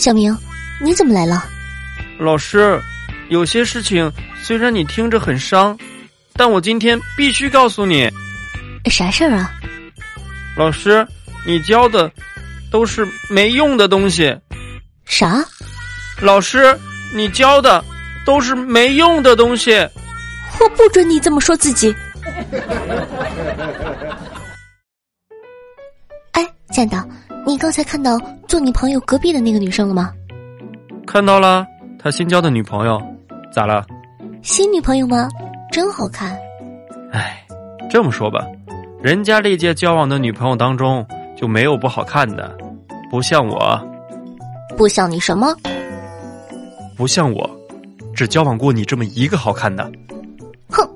[0.00, 0.34] 小明，
[0.80, 1.44] 你怎么来了？
[2.18, 2.80] 老师，
[3.28, 4.10] 有些事情
[4.42, 5.78] 虽然你听着很伤，
[6.32, 8.10] 但我今天必须告诉你。
[8.86, 9.52] 啥事儿啊？
[10.56, 11.06] 老师，
[11.46, 12.10] 你教的
[12.72, 14.34] 都是没用的东西。
[15.04, 15.44] 啥？
[16.22, 16.74] 老师，
[17.14, 17.84] 你教的
[18.24, 19.72] 都是没用的东西。
[20.60, 21.94] 我不准你这么说自己。
[26.32, 26.42] 哎，
[26.72, 27.06] 亲爱的，
[27.46, 30.12] 你刚才看到坐你朋友隔壁的那个女生了吗？
[31.06, 31.66] 看到了，
[31.98, 33.00] 他新交的女朋友，
[33.52, 33.84] 咋了？
[34.42, 35.28] 新女朋友吗？
[35.72, 36.38] 真好看。
[37.12, 37.44] 哎，
[37.90, 38.46] 这么说吧，
[39.02, 41.04] 人家历届交往的女朋友当中
[41.36, 42.56] 就没有不好看的，
[43.10, 43.80] 不像我。
[44.76, 45.54] 不像你什么？
[46.96, 47.50] 不像我，
[48.14, 49.90] 只交往过你这么一个好看的。
[50.70, 50.88] 哼，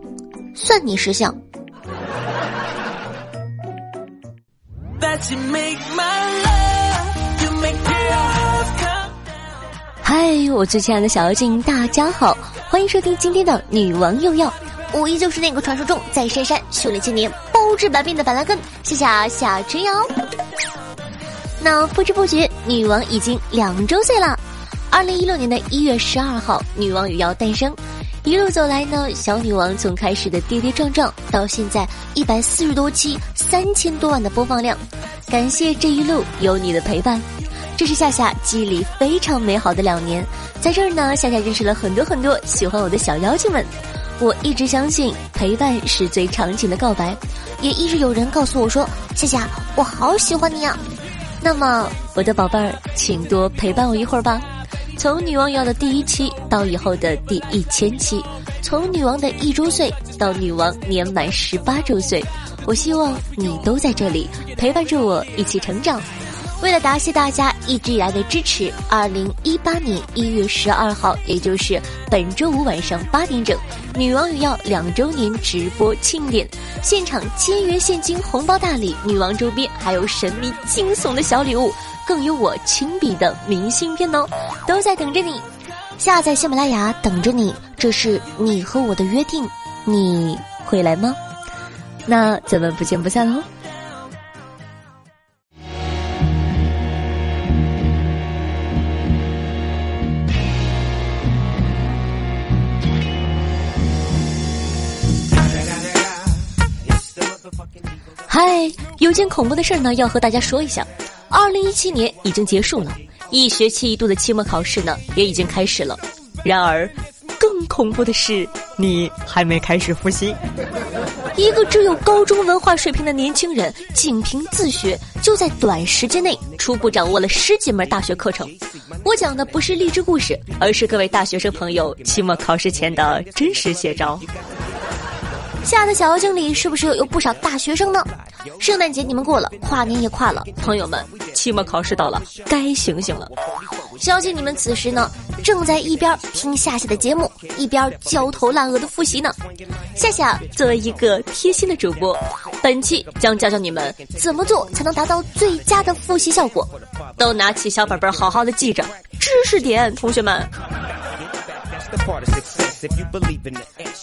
[0.55, 1.35] 算你识相。
[10.17, 14.55] 嗨，我最亲爱的小妖精，大家好，欢迎收听今天的女王又要。
[14.93, 19.93] 我依旧是那个传说中在深山修炼千年、包治百病的板蓝根，谢谢啊，小春瑶。
[21.61, 24.39] 那不知不觉，女王已经两周岁了。
[24.89, 27.75] 二零一六年的一月十二号，女王与妖诞生。
[28.23, 34.79] 一路走来呢，小女王从开始的跌跌撞撞，到现在一百四十多期、三千多万的播放量，
[35.27, 37.21] 感谢这一路有你的陪伴。
[37.77, 40.25] 这是夏夏记忆里非常美好的两年，
[40.61, 43.65] 在这儿呢，夏夏认识了很多很多喜欢我的小妖精们。
[44.21, 47.17] 我一直相信陪伴是最长情的告白，
[47.61, 50.79] 也一直有人告诉我说：“夏夏，我好喜欢你呀。”
[51.43, 54.41] 那么，我的宝贝儿，请多陪伴我一会儿吧。
[54.97, 58.25] 从女王要的第一期到以后的第一千期，
[58.63, 62.25] 从女王的一周岁到女王年满十八周岁，
[62.67, 66.01] 我希望你都在这里陪伴着我一起成长。
[66.65, 71.79] 为了答谢大家一直以来的支持，二零一八年一月十二号，也就是
[72.11, 73.55] 本周五晚上八点整，
[73.95, 76.49] 女王与要两周年直播庆典，
[76.83, 81.71] 现场千元现金红包大礼，女王周边还有神秘惊悚的小礼物。
[82.07, 84.27] 更有我亲笔的明信片哦，
[84.67, 85.39] 都在等着你。
[85.99, 89.47] 下载喜马拉雅等着你，这是你和我的约定，
[89.85, 91.15] 你会来吗？
[92.07, 93.43] 那咱们不见不散喽。
[109.05, 110.85] 有件恐怖的事儿呢，要和大家说一下。
[111.29, 112.97] 二零一七年已经结束了，
[113.29, 115.95] 一学期一度的期末考试呢也已经开始了。
[116.43, 116.91] 然而，
[117.39, 118.49] 更恐怖的是，
[118.79, 120.35] 你还没开始复习。
[121.37, 128.51] 一个只有高中文化水平的年轻人，仅凭自学，就在短时间内初步掌握了十几门大学课程。
[129.05, 134.19] 我讲的不是励志故事，而是各位大学生朋友期末考试前的真实写照。
[135.63, 138.03] 下的小妖精里是不是有不少大学生呢？
[138.59, 143.31] 圣诞节你们过了，跨年也跨了，朋友们，期末考试到了，该醒醒了。
[143.99, 145.11] 相信你们此时呢，
[145.43, 149.33] 正在一边听夏夏的节目，一边焦头烂额的复习呢。
[149.95, 152.17] 夏夏作为一个贴心的主播，
[152.63, 156.69] 本期将教教你们怎么做才能达到最佳的复习效果。
[157.17, 158.85] 都拿起小本本，好好的记着
[159.21, 160.45] 知识点，同学们。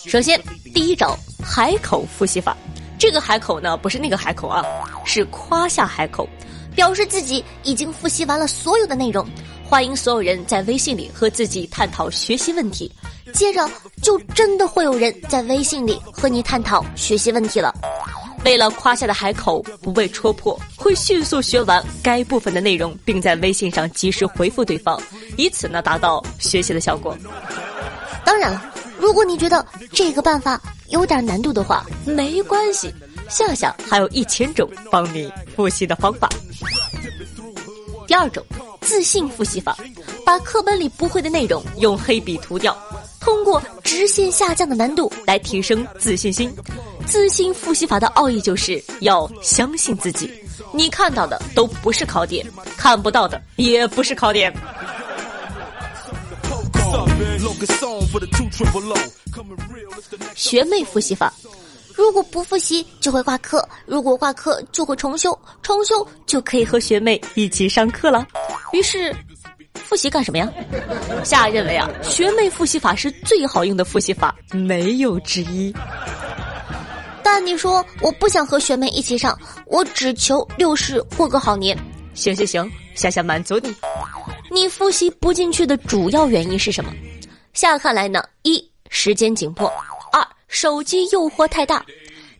[0.08, 0.42] 首先，
[0.74, 2.56] 第一招海口复习法。
[3.02, 4.64] 这个海口呢，不是那个海口啊，
[5.06, 6.30] 是夸下海口，
[6.76, 9.28] 表示自己已经复习完了所有的内容。
[9.68, 12.92] 欢迎所有人在微信里和自己探讨学习问题。
[13.34, 13.68] 接着，
[14.04, 17.74] 就真的会有人在微信里和你探讨学习问题了。
[18.46, 25.02] 为了夸下的海口不被戳破，会迅速学完该部分的内容，并在微信上及时回复对方，
[25.38, 27.18] 以此呢达到学习的效果。
[28.24, 28.71] 当然了，
[29.02, 32.94] 如果你觉得这个办法有点难度的话，没关系，
[33.28, 36.30] 夏夏还有一千种帮你复习的方法。
[38.06, 38.46] 第二种，
[38.82, 39.76] 自信复习法，
[40.24, 42.78] 把课本里不会的内容用黑笔涂掉，
[43.20, 46.54] 通过直线下降的难度来提升自信心。
[47.08, 50.32] 自信复习法的奥义就是要相信自己，
[50.74, 52.46] 你看到的都不是考点，
[52.78, 54.54] 看不到的也不是考点。
[60.36, 61.32] 学妹复习法，
[61.96, 68.28] 如果不复习就会挂科，如果挂科就会重修，重修就可以和学妹一起上课了。
[68.74, 69.16] 于是，
[69.74, 70.52] 复习干什么呀？
[71.24, 75.74] 夏认为啊，学妹复习法是最好用的复习法，没有之一。
[77.24, 81.78] 但你说我不想和学妹一起上，我只求六十过个好年。
[82.14, 83.74] 行行行，夏夏满足你。
[84.52, 86.92] 你复习不进去的主要原因是什么？
[87.54, 89.68] 下看来呢，一时间紧迫，
[90.12, 91.86] 二手机诱惑太大。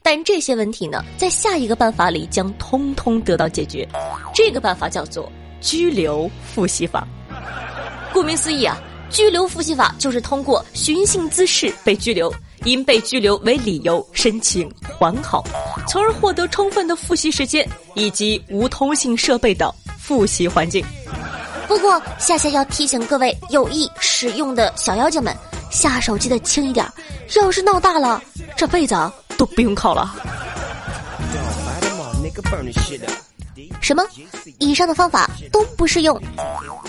[0.02, 3.88] 但这些问题呢，在下一个办法里将通通得到解决。
[4.34, 7.08] 这个办法叫做拘留复习法。
[8.12, 15.44] 顾名思义啊，拘留复习法就是通过寻衅滋事被拘留，因被拘留为理由申请缓考，
[15.88, 20.84] 从而获得充分的复习时间以及无通信设备的复习环境。
[21.72, 25.34] 不过，夏夏要提醒各位有意使用的小妖精们，
[25.72, 26.86] 下手记得轻一点，
[27.38, 28.22] 要是闹大了，
[28.58, 28.94] 这辈子。
[29.38, 30.14] 都不用考了。
[33.82, 34.06] 什么？
[34.60, 36.22] 以上的方法都不适用。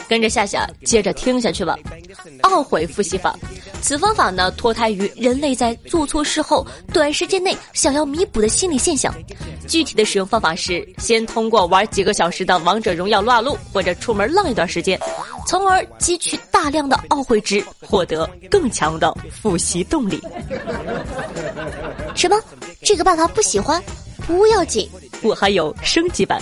[0.09, 1.79] 跟着夏夏接着听下去吧。
[2.43, 3.35] 懊悔复习法，
[3.83, 9.13] 此方法呢脱胎于人类在做错事后短时间内想要弥补的心理现象。
[9.67, 14.99] 具体的使用方法是：先通过玩几个小时的王者荣耀撸啊撸，或者出门浪一段时间，
[15.47, 20.21] 从而汲取大量的懊悔值，获得更强的复习动力。
[22.15, 22.41] 什么？
[22.83, 23.83] 这个办法不喜欢？
[24.27, 24.89] 不要紧，
[25.23, 26.41] 我还有升级版。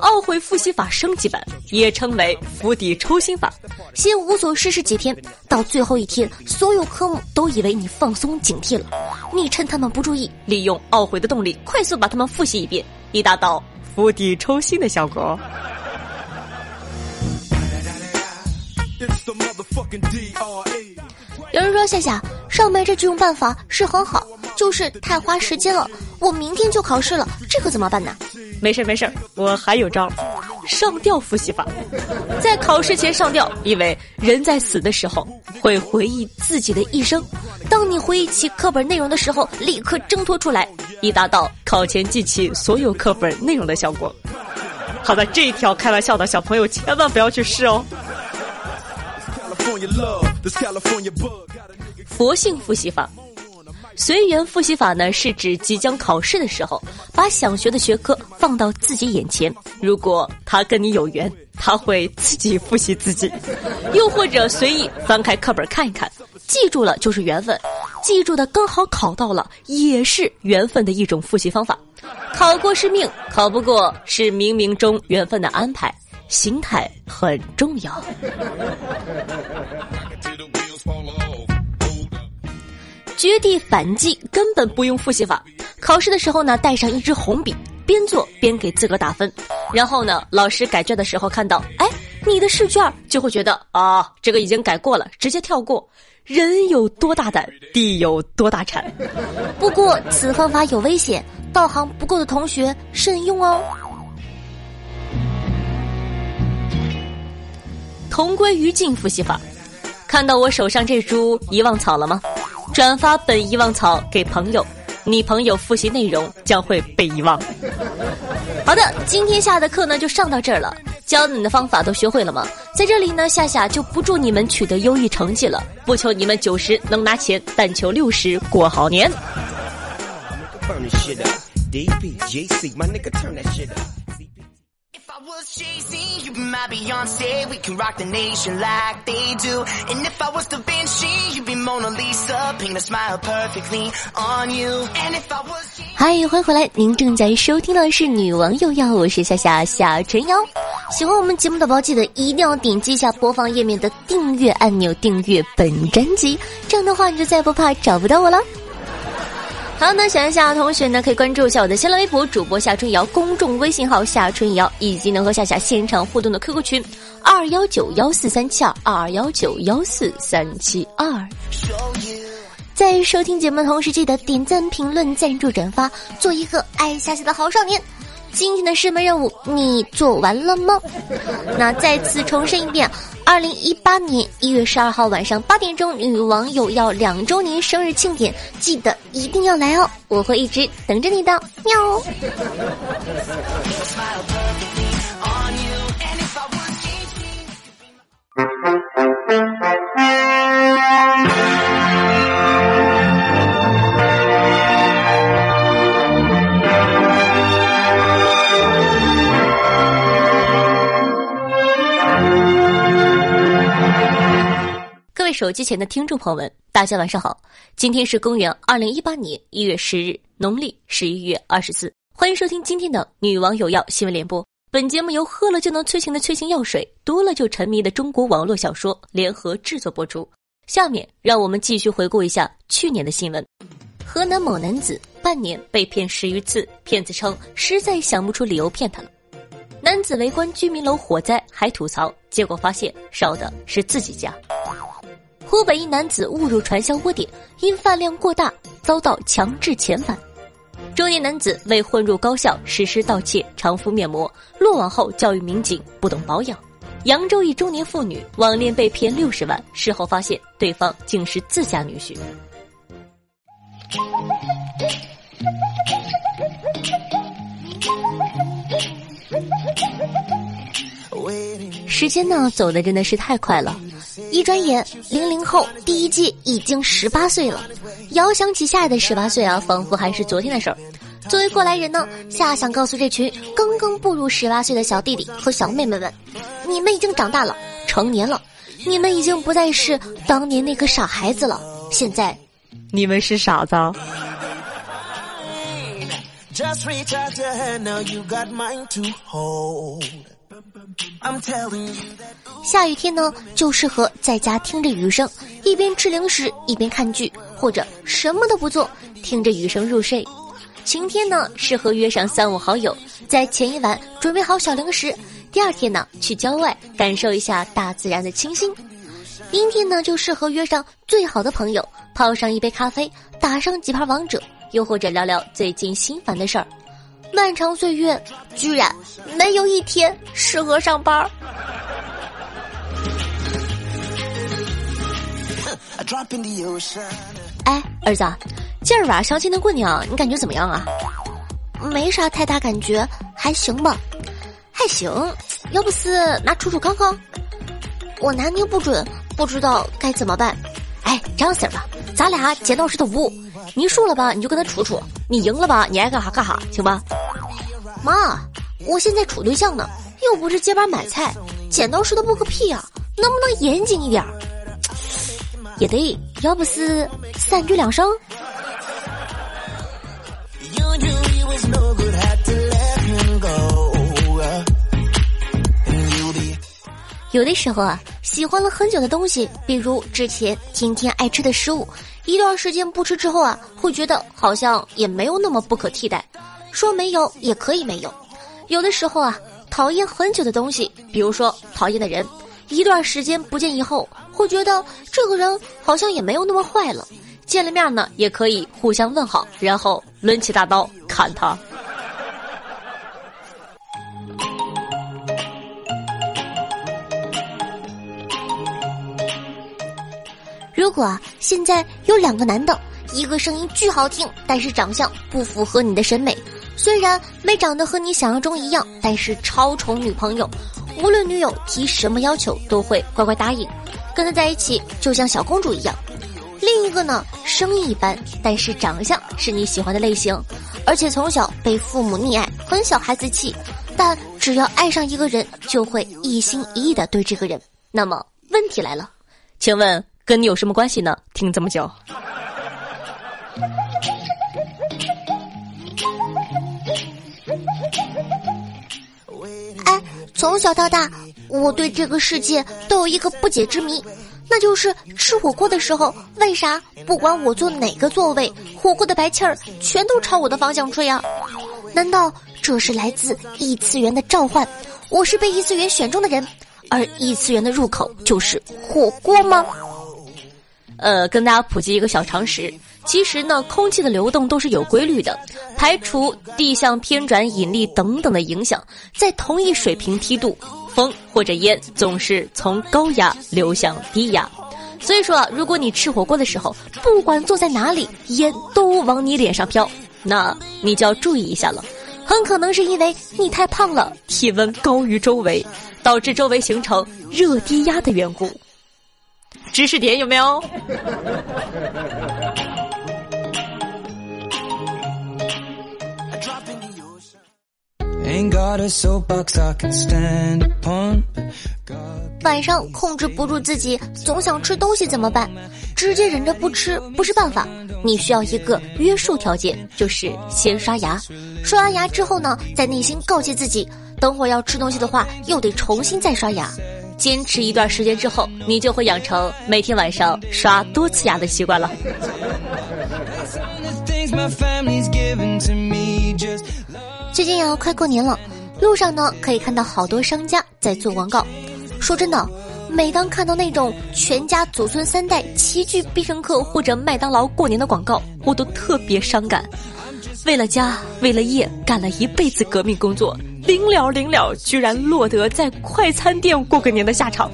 [0.00, 3.52] 懊悔复习法升级版也称为釜底抽薪法，
[3.94, 5.14] 先无所事事几天，
[5.48, 8.86] 到最后一天，所有科目都以为你放松警惕了，
[9.34, 13.62] 你趁他们不注意，利用懊悔的动力，快速把他们复习一遍，以达到
[13.94, 15.38] 釜底抽薪的效果。
[21.52, 24.26] 有人说夏夏上面这几种办法是很好，
[24.56, 25.88] 就是太花时间了。
[26.18, 28.14] 我明天就考试了，这可怎么办呢？
[28.60, 30.08] 没事没事，我还有招，
[30.66, 31.66] 上吊复习法，
[32.40, 35.26] 在考试前上吊，因为人在死的时候
[35.60, 37.24] 会回忆自己的一生，
[37.68, 40.68] 当你回忆起课本内容的时候，立刻挣脱出来，
[41.00, 44.14] 以达到考前记起所有课本内容的效果。
[45.02, 47.82] 好的，这一条开玩笑的小朋友千万不要去试哦。
[52.06, 53.08] 佛性复习法，
[53.96, 56.82] 随缘复习法呢，是指即将考试的时候，
[57.12, 63.28] 把想学的学科放到自己眼前，如果他跟你有缘，他会自己复习自己；
[63.92, 66.10] 又或者随意翻开课本看一看，
[66.46, 67.58] 记住了就是缘分，
[68.02, 71.78] 记住的刚好考到了，也是缘分的一种复习方法。
[72.34, 75.94] 考过是命，考不过是冥冥中缘分的安排。
[76.28, 78.00] 心态很重要。
[83.16, 85.44] 绝地反击根本不用复习法，
[85.78, 87.54] 考试的时候呢，带上一支红笔，
[87.84, 89.30] 边做边给自个打分。
[89.74, 91.86] 然后呢，老师改卷的时候看到，哎，
[92.26, 95.86] 你的试卷就会觉得啊，这个已经改过了，直接跳过。
[96.24, 98.90] 人有多大胆，地有多大产。
[99.58, 101.22] 不过此方法有危险，
[101.52, 103.62] 道行不够的同学慎用哦。
[108.10, 109.40] 同归于尽复习法，
[110.10, 112.20] 看到我手上这株遗忘草了吗？
[112.74, 114.66] 转发本遗忘草给朋友，
[115.04, 117.40] 你朋友复习内容将会被遗忘。
[118.66, 120.76] 好的，今天下的课呢就上到这儿了，
[121.06, 122.44] 教你的方法都学会了吗？
[122.74, 129.08] 在这里呢，夏夏就不祝你们取得优异成绩了，不求你们九十能拿钱，但求六十过好年。
[145.94, 146.68] 嗨，欢迎回来！
[146.74, 150.36] 您正在收听的是《女王又要》，我是夏夏夏春瑶。
[150.90, 158.38] 喜欢我们节目的宝宝，记得一定要点击一下播放页面的订阅按钮，订阅本专辑，这样的话你就再不怕找不到我了。
[159.80, 166.84] 好，那想一下同学呢，可以关注一下我的新浪微博主播夏春瑶，公众微信号夏春瑶，以及能和夏夏现场互动的 QQ 群
[167.22, 171.26] 二幺九幺四三七二二幺九幺四三七二。
[172.74, 177.80] 在收听节目的同时，记得点赞、评论、赞助、转发，做一个爱夏夏的好少年。
[178.32, 180.80] 今天的师门任务你做完了吗？
[181.58, 182.90] 那再次重申一遍。
[183.24, 189.88] 二零一八年一月十二号晚上八点钟，女网友要两周年生日庆典，记得一定要来哦！
[190.08, 192.02] 我会一直等着你的，喵。
[215.40, 217.34] 手机前的听众朋友们，大家晚上好！
[217.74, 221.90] 今天是公元二零一八年一月十日，农历十一月二十四。
[222.14, 230.28] 欢迎收听今天的《女王有药》新闻联播，本节目由喝了就能催情的催情药水，多了就沉迷的中国网络小说联合制作播出。
[230.66, 233.42] 下面让我们继续回顾一下去年的新闻：
[234.04, 239.10] 河南某男子半年被骗十余次，骗子称实在想不出理由骗他了。
[239.80, 244.30] 男子围观居民楼火灾还吐槽，结果发现烧的是自己家。
[245.50, 247.28] 湖北一男子误入传销窝点，
[247.58, 250.16] 因饭量过大遭到强制遣返。
[250.94, 256.56] 中年男子为混入高校实施盗窃，常敷面膜，落网后教育民警不懂保养。
[257.02, 262.16] 扬州一中年妇女网恋被骗六十万，事后发现对方竟是自家女婿。
[271.90, 273.78] 时间呢，走的真的是太快了，
[274.30, 277.60] 一转眼，零零后第一季已经十八岁了。
[278.12, 280.76] 遥想起下的十八岁啊，仿佛还是昨天的事儿。
[281.28, 286.14] 作为过来人呢，夏想告诉这群刚刚步入十八岁的小弟弟和小妹妹们，
[286.66, 287.54] 你们已经长大了，
[287.86, 288.40] 成年了，
[288.86, 291.60] 你们已经不再是当年那个傻孩子了。
[291.90, 292.38] 现在，
[292.92, 293.74] 你们是傻子。
[302.64, 305.28] 下雨天呢，就适合在家听着雨声，
[305.64, 308.88] 一边吃零食一边看剧，或者什么都不做，
[309.22, 310.26] 听着雨声入睡。
[310.84, 312.96] 晴天呢，适合约上三五好友，
[313.28, 315.14] 在前一晚准备好小零食，
[315.52, 318.72] 第二天呢去郊外感受一下大自然的清新。
[319.52, 324.42] 阴天呢，就适合约上最好的朋友，泡上一杯咖啡，打上几盘王者，
[324.72, 326.66] 又或者聊聊最近心烦的事儿。
[327.32, 328.22] 漫长岁月，
[328.54, 328.94] 居然
[329.36, 331.30] 没有一天适合上班儿。
[337.64, 338.24] 哎，儿子，
[338.82, 340.84] 今儿晚上相亲的姑娘，你感觉怎么样啊？
[341.90, 343.96] 没啥太大感觉，还行吧，
[344.72, 345.10] 还行。
[345.70, 347.16] 要不是拿楚楚看看，
[348.20, 349.06] 我拿捏不准，
[349.36, 350.56] 不知道该怎么办。
[351.04, 353.32] 哎，这样式儿吧，咱俩剪刀石头布。
[353.74, 357.00] 你输了吧，你就跟他处处；你赢了吧，你爱干哈干哈，行吧？
[358.02, 358.40] 妈，
[358.86, 359.88] 我现在处对象呢，
[360.24, 361.34] 又不是接班买菜，
[361.70, 362.84] 剪刀石头布个屁啊！
[363.16, 364.24] 能不能严谨一点？
[365.78, 368.08] 也得，要不是三局两胜。
[377.32, 381.86] 有的时候啊，喜欢了很久的东西，比如之前天天爱吃的食物。
[382.26, 386.24] 一段时间不吃之后啊，会觉得好像也没有那么不可替代。
[386.72, 388.12] 说没有也可以没有。
[388.68, 389.38] 有的时候啊，
[389.70, 392.26] 讨厌很久的东西，比如说讨厌的人，
[392.68, 397.06] 一段时间不见以后，会觉得这个人好像也没有那么坏了。
[397.46, 401.58] 见了面呢，也可以互相问好，然后抡起大刀砍他。
[410.72, 412.78] 如果现在有两个男的，
[413.12, 416.36] 一个声音巨好听，但是长相不符合你的审美，
[416.82, 420.48] 虽然没长得和你想象中一样，但是超宠女朋友，
[421.02, 423.68] 无论女友提什么要求都会乖乖答应，
[424.16, 425.94] 跟他在一起就像小公主一样。
[426.58, 430.34] 另一个呢，声音一般，但是长相是你喜欢的类型，
[430.86, 433.54] 而且从小被父母溺爱，很小孩子气，
[433.94, 437.60] 但只要爱上一个人，就会一心一意的对这个人。
[437.90, 439.10] 那么问题来了，
[439.58, 440.02] 请问？
[440.24, 441.14] 跟你有什么关系呢？
[441.34, 441.90] 听这么久。
[450.40, 451.06] 从小到大，
[451.48, 454.02] 我对这个世界都有一个不解之谜，
[454.48, 461.22] 那就是吃火锅的时候，为啥不管我坐哪个座位，火锅的白气儿全都朝我的方向吹啊？
[461.92, 462.32] 难道
[462.62, 464.66] 这是来自异次元的召唤？
[465.10, 466.48] 我是被异次元选中的人，
[466.88, 469.66] 而异次元的入口就是火锅吗？
[470.96, 472.72] 呃，跟大家普及一个小常识，
[473.10, 475.36] 其实呢，空气的流动都是有规律的，
[475.76, 478.80] 排除地向偏转、引力等等的影响，
[479.16, 480.56] 在同一水平梯度，
[480.94, 484.48] 风或者烟总是从高压流向低压。
[485.00, 489.90] 所以说啊，如果你吃火锅的时候，不管坐在哪里，烟都往你脸上飘，
[490.22, 491.84] 那你就要注意一下了，
[492.24, 495.66] 很可能是因为你太胖了，体温高于周围，
[496.04, 498.48] 导致周围形成热低压的缘故。
[499.72, 500.62] 知识点有没有？
[512.44, 515.50] 晚上控制不住自己，总想吃东西怎么办？
[515.96, 517.66] 直接忍着不吃不是办法，
[518.04, 521.20] 你需要一个约束条件，就是先刷牙。
[521.64, 523.88] 刷完牙之后呢，在内心告诫自己，
[524.20, 526.70] 等会儿要吃东西的话，又得重新再刷牙。
[527.16, 531.90] 坚持一段时间之后，你就会养成每天晚上刷多次牙的习惯了。
[537.32, 538.38] 最近要快过年了，
[538.80, 541.46] 路上呢可以看到好多商家在做广告。
[542.00, 542.48] 说真的，
[542.88, 549.64] 每当看到那种全家祖孙三代齐聚必胜客或者麦当劳过年的广告，我都特别伤感。
[550.44, 553.36] 为了家，为了业，干了一辈子革命工作。
[553.64, 557.50] 临了临了，居然落得在快餐店过个年的下场，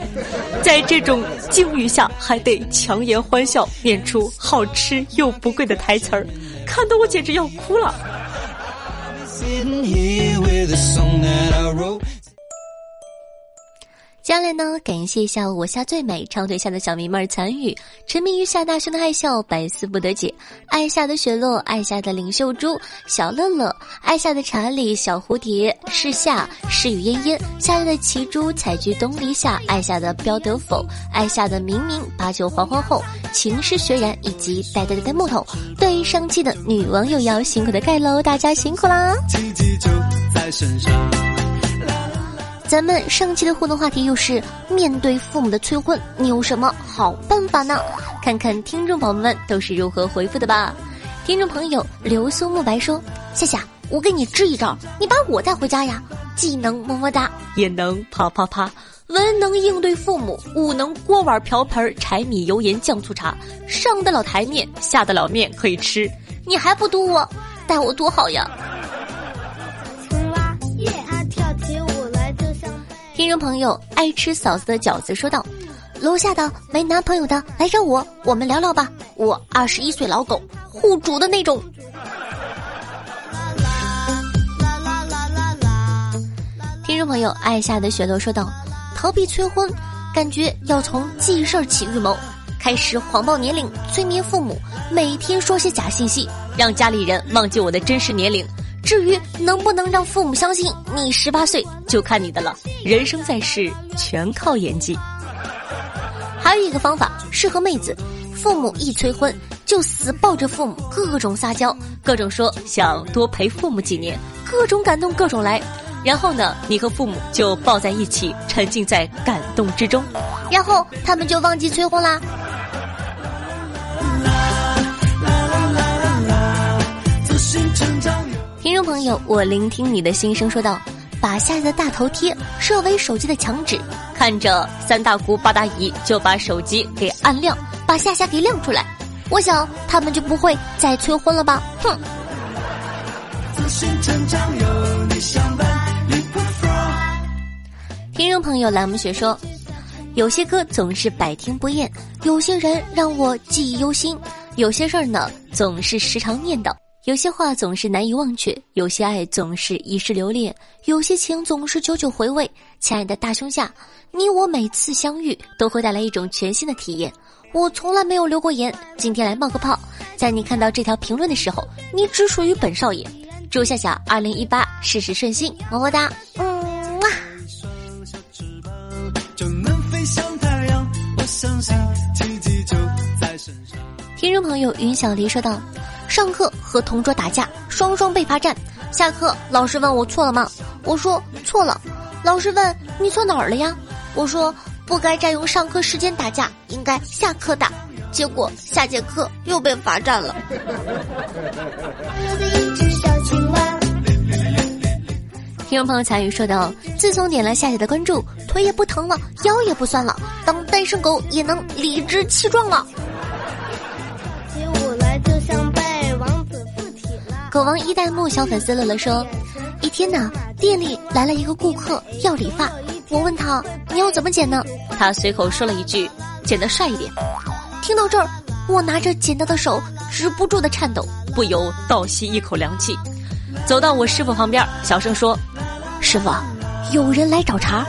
[0.62, 6.26] 在这种境遇下，还得强颜欢笑，念出好吃又不贵的台词儿，
[6.64, 7.92] 看得我简直要哭了。
[9.46, 12.02] sitting here with a song that I wrote.
[14.26, 17.72] 接下来呢，感谢一下我下最美长腿下的小迷妹儿参与，
[18.08, 20.34] 沉迷于夏大兄的爱笑，百思不得解，
[20.66, 33.00] 爱夏的雪落，爱夏的领袖猪，小乐乐，爱夏的查理，小蝴蝶，是夏，是雨嫣嫣，夏日的奇珠，采菊东篱下，爱夏的标得否，爱夏的明明，八九黄昏后，
[33.32, 35.46] 情诗雪染，以及呆呆的呆木头，
[35.78, 39.14] 对生气的女网友要辛苦的盖楼，大家辛苦啦！
[42.68, 47.78] 咱们上期的互动话题又是面对父母的催婚，你有什么好办法呢？
[48.20, 50.74] 看看听众朋友们都是如何回复的吧。
[51.24, 53.00] 听众朋友流苏慕白说
[53.34, 56.02] ：“夏夏，我给你支一招，你把我带回家呀，
[56.34, 58.68] 既能么么哒，也能啪啪啪，
[59.06, 63.36] 文能应对父母，武能锅碗瓢盆柴米油盐酱醋茶，
[63.68, 66.10] 上得了台面，下得了面可以吃，
[66.44, 67.28] 你还不堵我？
[67.68, 68.50] 待我多好呀！”
[73.16, 75.42] 听众朋友爱吃嫂子的饺子说道
[76.02, 78.92] ：“楼下的没男朋友的来找我，我们聊聊吧。
[79.14, 80.38] 我二十一岁老狗，
[80.70, 81.58] 户主的那种。”
[86.84, 88.52] 听众朋友爱下的雪落说道
[88.94, 89.66] ：“逃避催婚，
[90.14, 92.14] 感觉要从记事儿起预谋，
[92.60, 94.60] 开始谎报年龄，催眠父母，
[94.92, 98.46] 每天说些假信息，让家里人忘记我的真实年龄。”
[98.86, 102.56] 至于能不能让父母相信你十八岁，就看你的了。
[102.84, 104.96] 人生在世，全靠演技。
[106.38, 107.96] 还有一个方法适合妹子，
[108.32, 114.16] 父母一催婚，就死抱着父母，各种撒娇，各种说想多陪父母几年，
[114.48, 115.60] 各种感动，各种来。
[116.04, 120.00] 然后呢，你和父母就抱在一起，沉浸在感动之中，
[120.48, 122.20] 然后他们就忘记催婚啦。
[127.24, 130.76] 自信成长你听众朋友，我聆听你的心声，说道
[131.22, 133.80] ：“把下的大头贴设为手机的墙纸，
[134.12, 138.84] 看着三大姑八大姨就把手机给按亮，把夏夏给亮出来。
[139.30, 141.62] 我想他们就不会再催婚了吧？
[141.80, 141.96] 哼！”
[148.12, 149.38] 听众朋友，蓝木雪说
[150.14, 151.88] ：“有些歌总是百听不厌，
[152.24, 154.18] 有些人让我记忆犹新，
[154.56, 156.74] 有些事儿呢总是时常念叨。”
[157.06, 160.52] 有些话总是难以忘却，有些爱总是一世留恋，
[160.86, 162.50] 有些情总是久久回味。
[162.80, 163.72] 亲爱的大胸下，
[164.10, 167.12] 你我每次相遇都会带来一种全新的体验。
[167.54, 169.78] 我从来没有留过言，今天来冒个泡。
[170.16, 171.62] 在你看到这条评论的时候，
[171.94, 173.08] 你只属于本少爷。
[173.52, 176.12] 祝夏夏二零一八事事顺心，么么哒。
[176.38, 176.56] 嗯。
[184.16, 185.60] 听众朋友云小黎说道。
[186.08, 188.56] 上课和同桌打架，双双被罚站。
[188.92, 190.50] 下课，老师问我错了吗？
[190.84, 191.80] 我说错了。
[192.22, 193.76] 老师问你错哪儿了呀？
[194.14, 194.54] 我说
[194.86, 197.70] 不该占用上课时间打架，应该下课打。
[198.10, 200.34] 结果下节课又被罚站了。
[205.68, 210.16] 听众朋友彩雨说道：“自从点了夏夏的关注，腿也不疼了，腰也不酸了，
[210.46, 212.86] 当单身狗也能理直气壮了。”
[217.56, 219.26] 狗王一代目小粉丝乐乐说
[219.80, 222.70] ：“一天呢，店里来了一个顾客要理发，
[223.08, 224.62] 我问他你要怎么剪呢？
[224.98, 226.06] 他随口说了一句
[226.44, 227.10] 剪得帅一点。
[227.80, 228.28] 听到这儿，
[228.68, 231.02] 我拿着剪刀的手止不住的颤抖，
[231.34, 232.94] 不由倒吸一口凉气，
[233.64, 235.34] 走到我师傅旁边，小声说：
[236.02, 236.30] 师傅，
[236.92, 237.86] 有人来找茬。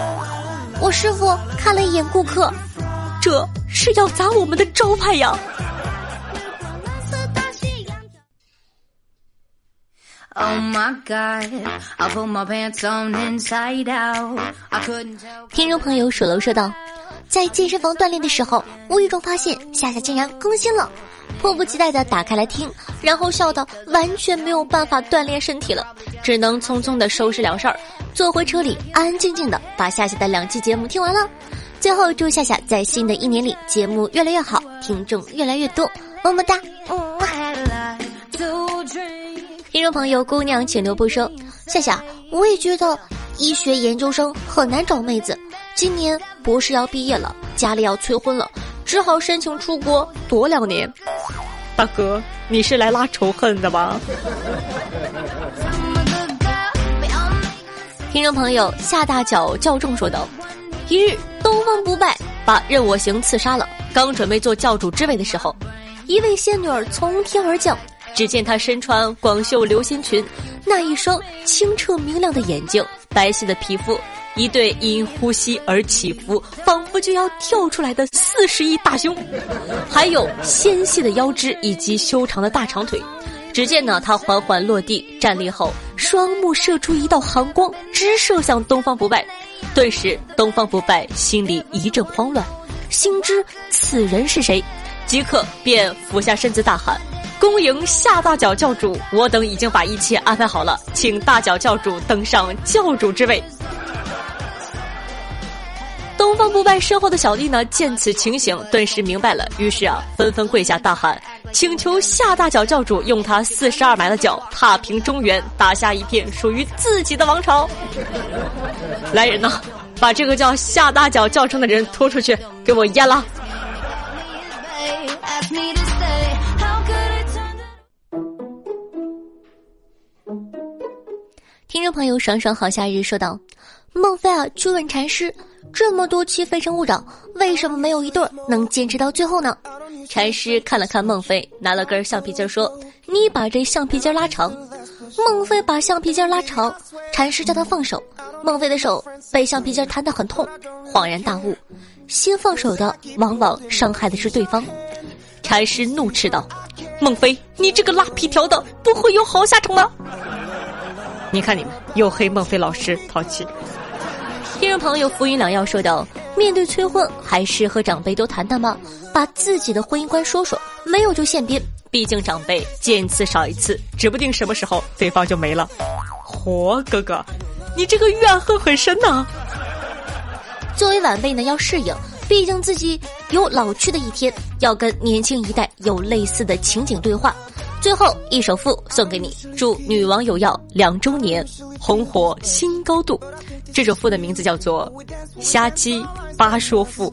[0.79, 2.49] 我师傅看了一眼顾客，
[3.21, 5.37] 这是要砸我们的招牌呀。”
[15.51, 16.71] 听众朋友属楼说道，
[17.27, 20.87] 在健身房锻炼的时候，无意中发现夏夏竟然更新了。
[21.41, 22.71] 迫不及待的打开来听，
[23.01, 25.85] 然后笑到完全没有办法锻炼身体了，
[26.21, 27.77] 只能匆匆的收拾了事儿，
[28.13, 31.27] 坐回车里，安安静静的把夏夏的两期节目听完了。
[31.79, 35.89] 最后祝夏夏在新的一年里节目越来越好，听众越来越多，
[36.23, 36.59] 么么哒。
[39.77, 41.31] 听众朋友，姑娘请留步说，
[41.67, 42.97] 夏夏，我也觉得
[43.37, 45.37] 医学研究生很难找妹子，
[45.75, 48.49] 今年博士要毕业了，家里要催婚了，
[48.83, 50.91] 只好申请出国躲两年。
[51.75, 53.99] 大哥，你是来拉仇恨的吧？
[58.11, 60.27] 听众朋友，夏大脚教众说道。
[60.89, 63.69] 一日，东方不败把任我行刺杀了。
[63.93, 65.55] 刚准备做教主之位的时候，
[66.07, 67.77] 一位仙女儿从天而降。
[68.17, 70.25] 只见她身穿广袖流星裙，
[70.65, 73.95] 那一双清澈明亮的眼睛，白皙的皮肤，
[74.35, 79.15] 一对因呼吸而起伏，仿佛就要跳出来的四十亿大胸，
[79.87, 82.99] 还有纤细的腰肢以及修长的大长腿。
[83.53, 89.23] 只见呢，她缓缓落地站立后，双目射出一道寒光，直射向东方不败。
[89.75, 92.43] 顿时，东方不败心里一阵慌乱，
[92.89, 94.63] 心知此人是谁，
[95.05, 96.99] 即刻便俯下身子大喊
[97.39, 98.97] ：“恭迎夏大脚教主！
[99.11, 103.43] 我等已经把一切安排好了，请大脚教主登上教主之位。”
[106.17, 111.21] 东方不败身后的小弟呢，见此情形，顿时明白了，于是啊，纷纷跪下大喊，
[111.51, 117.69] 请求夏大脚教主用他四十二埋的脚踏平中原，打下一片属于自己的王朝。
[119.13, 119.61] 来人呐，
[119.99, 123.23] 把这个叫夏大脚叫声的人拖出去，给我阉了！
[131.87, 133.39] 听众朋友，爽爽好夏日说道
[133.95, 135.33] ：“孟非啊，去问禅师。”
[135.71, 136.97] 这么多期《非诚勿扰》，
[137.39, 139.57] 为什么没有一对能坚持到最后呢？
[140.09, 142.69] 禅师看了看孟非，拿了根橡皮筋说
[143.07, 144.51] ：“你把这橡皮筋拉长。”
[145.17, 146.75] 孟非把橡皮筋拉长，
[147.13, 148.03] 禅师叫他放手。
[148.43, 150.45] 孟非的手被橡皮筋弹得很痛，
[150.91, 151.55] 恍然大悟：
[152.09, 154.61] 先放手的往往伤害的是对方。
[155.41, 156.45] 禅师怒斥道
[156.99, 159.89] ：“孟非，你这个拉皮条的，不会有好下场吗？”
[161.31, 163.45] 你看你们又黑孟非老师，淘气。
[164.59, 168.77] 听众朋友，浮云两要说道：“面对催婚，还是和长辈多谈谈吧，
[169.13, 171.61] 把自己的婚姻观说说，没有就现编。
[171.91, 175.69] 毕竟长辈见一次少一次，指不定什么时候对方就没了。”
[176.23, 177.23] 活，哥哥，
[177.75, 179.25] 你这个怨恨很深呐！
[180.75, 181.93] 作为晚辈呢，要适应，
[182.27, 182.99] 毕竟自己
[183.31, 187.35] 有老去的一天，要跟年轻一代有类似的情景对话。
[187.87, 191.47] 最后一首赋送给你，祝女王有药两周年，
[191.79, 193.17] 红火新高度。
[193.71, 194.91] 这首赋的名字叫做
[195.41, 196.05] 《瞎鸡
[196.37, 197.09] 八说赋》。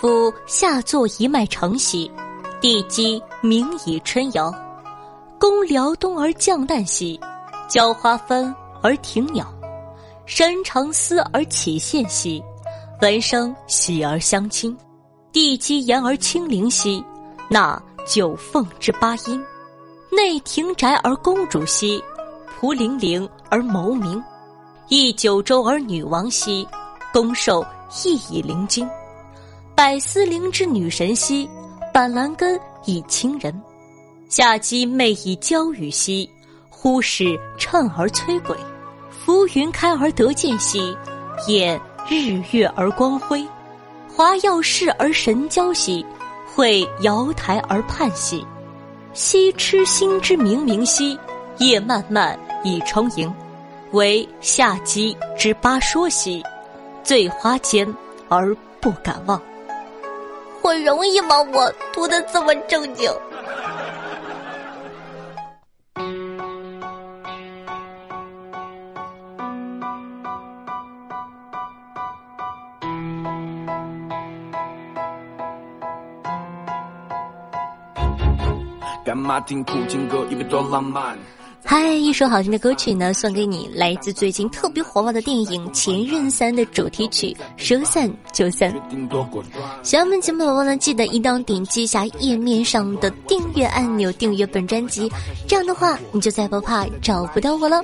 [0.00, 2.10] 夫下作一脉承兮，
[2.60, 4.52] 地基明以春遥。
[5.38, 7.20] 公辽东而降旦兮，
[7.68, 8.52] 交花分
[8.82, 9.46] 而停鸟。
[10.26, 12.42] 山长思而起现兮，
[13.00, 14.76] 闻声喜而相亲。
[15.32, 17.02] 地基严而清灵兮，
[17.48, 19.42] 纳九凤之八音。
[20.10, 22.02] 内庭宅而公主兮。
[22.60, 24.22] 蒲陵陵而谋名，
[24.88, 26.68] 忆九州而女王兮，
[27.12, 27.66] 宫寿
[28.04, 28.88] 亦以灵精。
[29.74, 31.48] 百思灵之女神兮，
[31.92, 33.58] 板蓝根以清人。
[34.28, 36.30] 夏姬媚以娇语兮，
[36.68, 38.54] 忽使趁而摧鬼。
[39.10, 40.96] 浮云开而得见兮，
[41.48, 43.44] 掩日月而光辉。
[44.14, 46.04] 华耀世而神交兮，
[46.54, 48.46] 会瑶台而盼兮。
[49.14, 51.18] 西痴心之冥冥兮，
[51.58, 52.38] 夜漫漫。
[52.62, 53.34] 以充盈，
[53.90, 56.40] 为夏姬之八说兮，
[57.02, 57.92] 醉花间
[58.28, 59.40] 而不敢忘。
[60.60, 61.40] 我容易吗？
[61.52, 63.10] 我读的这么正经。
[81.64, 88.74] 嗨，一首好听的歌曲呢，送给你，来自最近特别火爆的电影《前任三》的主题曲《说散就散》。
[89.84, 95.08] 喜欢我们节目的宝宝呢，记得一定要点击一下页面上的订阅按钮，订阅本专辑，
[95.46, 97.80] 这样的话你就再不怕找不到我了。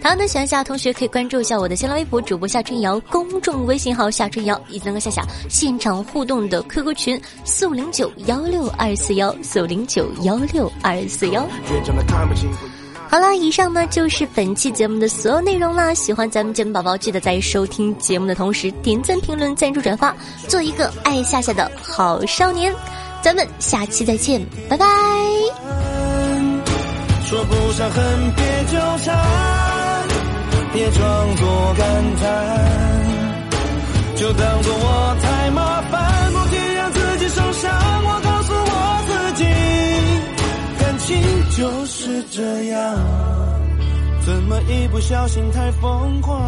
[0.00, 11.46] 同样的，喜欢夏同学可以关注一下我的新浪微博主播夏春瑶，公众微信号夏春瑶，以及能够夏夏现场互动的 QQ 群四五零九幺六二四幺四五零九幺六二四幺。
[13.10, 15.92] 好了，以上呢就是本期节目的所有内容啦。
[15.92, 20.14] 喜欢咱们节目宝宝，记得在收听节目的同时点赞、评论、赞助、转发，
[20.46, 22.74] 做一个爱夏夏的好少年。
[23.20, 24.86] 咱们下期再见，拜拜。
[27.24, 29.16] 说不上恨，别纠缠，
[30.72, 31.86] 别装作感
[32.20, 32.26] 叹，
[34.16, 37.70] 就当做我太麻烦，不停让自己受伤。
[38.04, 39.44] 我告诉我自己，
[40.78, 41.08] 感情
[41.56, 42.96] 就是这样，
[44.26, 46.38] 怎么一不小心太疯狂？